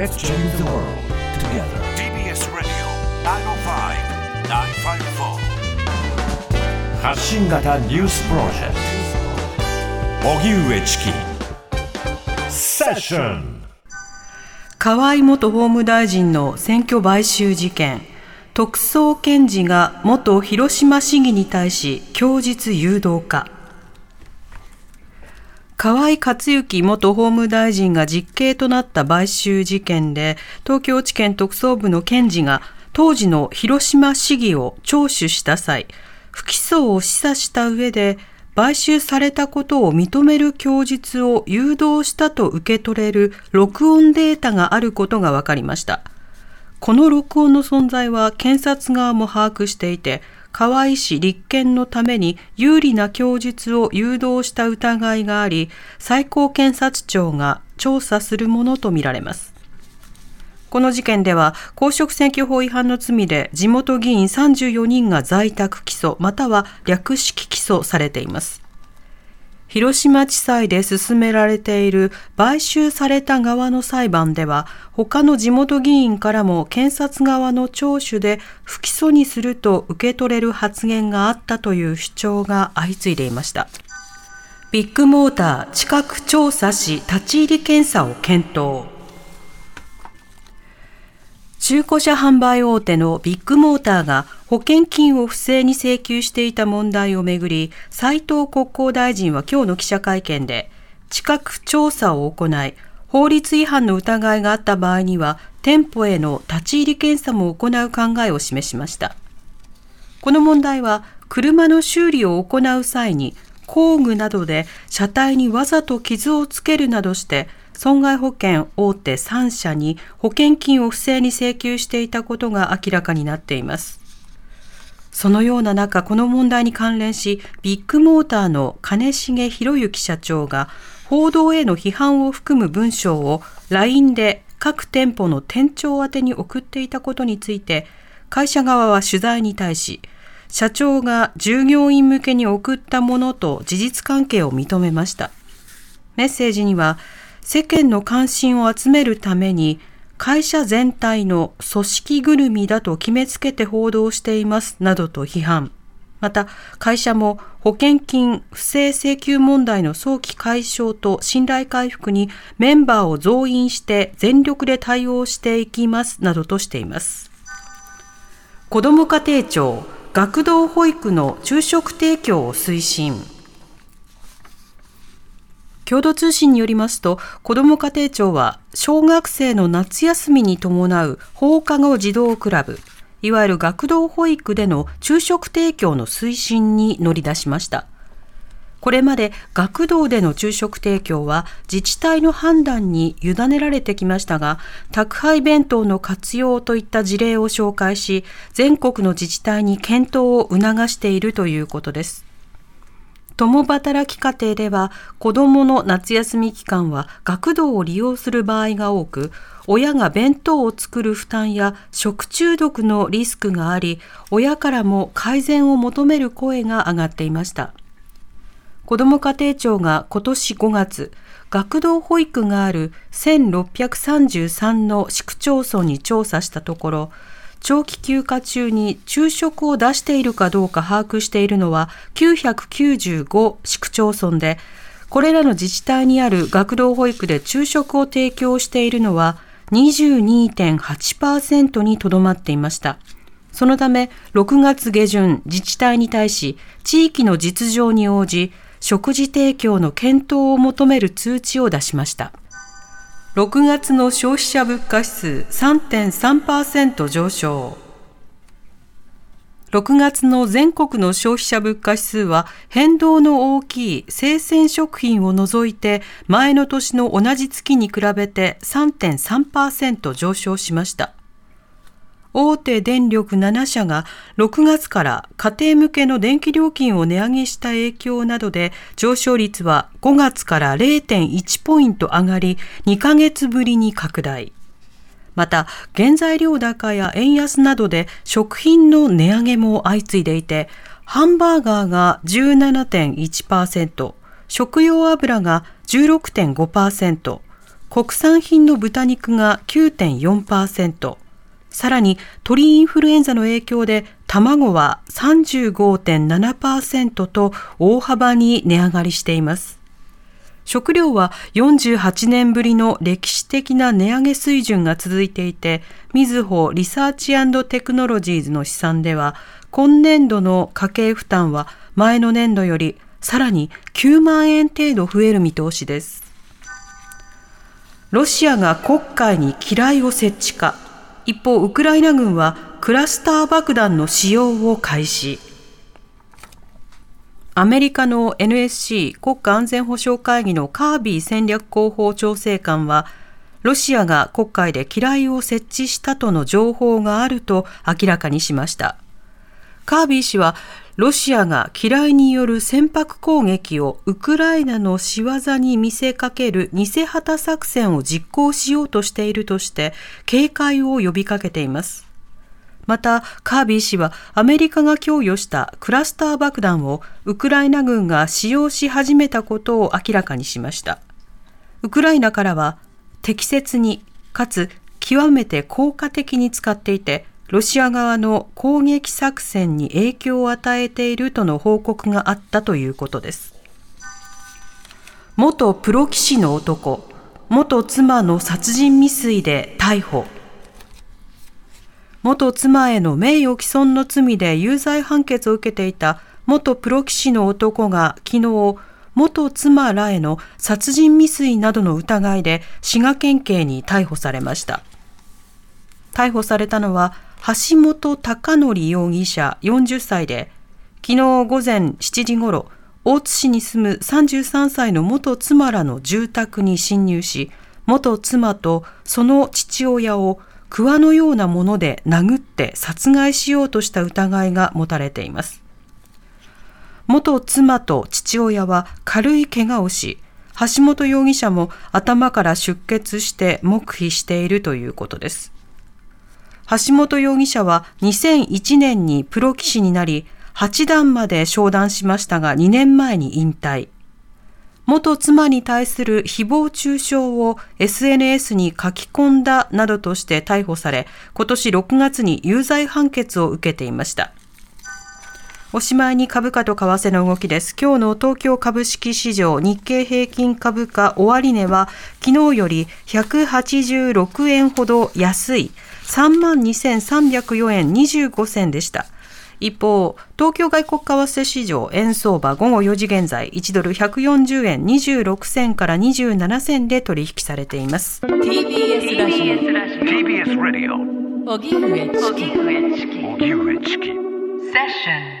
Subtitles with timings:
[0.00, 0.80] Let's change the world
[1.38, 1.76] together.
[1.94, 2.72] TBS Radio
[3.22, 5.36] 905-954
[7.02, 8.74] 発信型ニュースプロジェク
[10.22, 11.10] ト荻上チキ。
[12.50, 13.60] セッション
[14.78, 18.00] 河井元法務大臣の選挙買収事件。
[18.54, 23.48] 特捜検事が元広島市議に対し供述誘導か
[25.82, 32.60] 河井克行元法務大臣が実刑となった買収事件で東京地検特捜部の検事が
[32.92, 35.86] 当時の広島市議を聴取した際
[36.32, 38.18] 不起訴を示唆した上で
[38.54, 46.02] 買収されたことを認める供述を誘導したと受け取れる録音データがあることが分かりました。
[46.78, 50.20] この録音の存在は検察側も把握していて、
[50.52, 59.54] 河合氏立件のために有利な供述を誘導した疑いがあり、最高検察庁が調査するものとみられます。
[60.70, 68.62] この事件では、公職選挙法違反の罪で地元議員34人が在宅起訴または略式起訴されています。
[69.70, 83.68] 広島地裁で進められている買収された側の裁判では、他の地元議員からも検察側の聴取で不起訴にすると受け取れる発言があったという主張が相次いでいました。
[84.72, 88.99] ビッグモーター近く調査し立ち入り検査を検討。
[91.60, 100.70] 中古車販売大手のビッグモーターが保険金を不正に請求していた問題をめぐり、斉藤国交大臣は今日の記者会見で、
[101.10, 102.74] 近く調査を行い、
[103.08, 109.14] 法律違反の疑いがあった場合には、店舗への立ち入り検査も行う考えを示しました。
[110.22, 113.36] この問題は、車の修理を行う際に、
[113.70, 124.00] 工具などで車体にわざと傷をつけるなどして、損害保険大手3社に保険金を不正に請求していたことが明らかになっています。
[125.12, 130.68] そのような中、この問題に関連し、ビッグモーターの金重博之社長が、
[131.04, 137.86] 報道への批判を含む文章を LINE で各店舗の店長宛に送っていたことについて、
[138.30, 140.00] 会社側は取材に対し、
[140.50, 145.30] 社長が従業員向けに送ったものと事実関係を認めました。
[146.16, 146.98] メッセージには、
[147.40, 149.80] 世間の関心を集めるために
[150.18, 155.70] 会社全体の組織ぐるみだと決めつけて報道していますなどと批判。
[156.20, 156.46] また
[156.78, 162.28] 会社も保険金不正請求問題の早期解消と信頼回復に
[162.58, 167.30] メンバーを増員して全力で対応していきますなどとしています。
[168.68, 173.14] 子ども家庭庁学童保育の昼食提供を推進。
[175.84, 182.80] 共同通信によりますと、子ども家庭庁は小学生の夏休みに伴う放課後児童クラブ、
[183.22, 187.86] いわゆる学童保育での昼食提供の推進に乗り出しました。
[188.80, 194.58] これまで学童での昼食提供は自治体の判断に委ねられてきましたが、
[194.90, 202.30] 宅配弁当の活用といった事例を紹介し、全国の自治体に検討を促しているということです。
[203.40, 209.32] 共働き家庭では子どもの夏休み期間は学童を利用する場合が多く
[209.66, 213.98] 親が弁当を作る負担や食中毒のリスクがあり
[214.30, 217.72] 親からも改善を求める声が上がっていました
[218.90, 221.12] 子ども家庭庁が今年5月
[221.48, 227.12] 学童保育がある1633の市区町村に調査したところ
[227.60, 234.58] 長期休暇中に昼食を出しているかどうか把握しているのは995市区町村で、
[235.08, 239.38] これらの自治体にある学童保育で昼食を提供しているのは
[239.70, 242.98] 22.8%にとどまっていました。
[243.52, 248.50] そのため、6月下旬、自治体に対し、地域の実情に応じ、
[248.80, 252.32] 食事提供の検討を求める通知を出しました。
[253.36, 257.78] 6月の消費者物価指数3.3%上昇。
[259.70, 271.14] 6月の全国の消費者物価指数は変動の大きい生鮮食品を除いて前の年の同じ月に比べて3.3%上昇しました。
[272.32, 274.04] 大手電力7社が
[274.38, 284.52] 6月から家庭向けの電気料金を値上げした影響などで上昇率は5月から0.1ポイント上がり2ヶ月ぶりに拡大。
[285.34, 285.66] また
[285.96, 290.68] 原材料高や円安などで食品の値上げも相次いでいて
[291.04, 294.14] ハンバーガーが17.1%
[294.48, 297.40] 食用油が16.5%
[297.88, 301.16] 国産品の豚肉が9.4%、
[301.70, 309.78] さらに鳥インフルエンザの影響で卵は35.7%と大幅に値上がりしています。
[310.64, 315.82] 食料は48年ぶりの歴史的な値上げ水準が続いていて、
[316.12, 317.34] みずほリサーチ
[317.64, 319.34] テクノロジーズの試算では、
[319.72, 321.66] 今年度の家計負担は
[321.96, 326.22] 前の年度よりさらに9万円程度増える見通しです。
[328.10, 330.89] ロシアが黒海に機雷を設置か。
[331.26, 335.38] 一方、ウクライナ軍はクラスター爆弾の使用を開始。
[337.54, 343.06] アメリカの NSC 国家安全保障会議のカービー戦略広報調整官は、
[343.62, 348.96] ロシアが黒海で機雷を設置したとの情報があると明らかにしました。
[349.84, 350.54] カービー氏は
[351.00, 359.94] ロシアが嫌いによる船舶攻撃をウクライナの仕業に見せかける偽旗作戦を実行しようとしているとして
[360.26, 362.06] 警戒を呼びかけています。
[362.84, 370.98] また、カービー氏はアメリカが供与したクラスター爆弾をウクライナ軍が使用し始めたことを明らかにしました。
[371.80, 372.76] ウクライナからは
[373.22, 374.04] 適切に
[374.34, 374.68] かつ
[374.98, 383.56] 極めて効果的に使っていてロシア側の攻撃作戦に影響を与えているとの報告があったということです。
[385.34, 387.08] 元プロ棋士の男、
[387.48, 390.26] 元妻の殺人未遂で逮捕。
[392.22, 398.76] 元妻への名誉毀損の罪で有罪判決を受けていた元プロ棋士の男が昨日、
[399.16, 404.84] 元妻らへの殺人未遂などの疑いで滋賀県警に逮捕されました。
[406.12, 407.14] 逮捕されたのは
[407.46, 410.52] 橋本貴則容疑者40歳で、
[410.96, 412.66] 昨日午前7時ごろ、
[413.02, 417.50] 大津市に住む33歳の元妻らの住宅に侵入し、
[417.86, 420.38] 元妻とその父親を
[420.68, 425.62] 桑のようなもので殴って殺害しようとした疑いが持たれています。
[427.06, 430.18] 元妻と父親は軽い怪我をし、
[430.58, 435.52] 橋本容疑者も頭から出血して黙秘しているということです。
[436.70, 443.88] 橋本容疑者は2001年にプロ棋士になり、八段まで昇段しましたが2年前に引退。
[444.86, 454.32] 元妻に対する誹謗中傷を SNS に書き込んだなどとして逮捕され、今年6月に有罪判決を受けていました。
[455.72, 457.76] おしまいに株価と為替の動きです。
[457.80, 461.88] 今日の東京株式市場日経平均株価終値は
[462.20, 465.70] 昨日より186円ほど安い。
[466.06, 469.06] 3万2304円25銭でした。
[469.60, 478.22] 一方、東京外国為替市場円相場午後4時現在1ドル140円26銭から27銭で取引されています。
[478.22, 479.54] TBS ラジオ。
[480.04, 481.54] TBS ラジオ。
[481.54, 485.39] 荻上チキ荻上チキセッション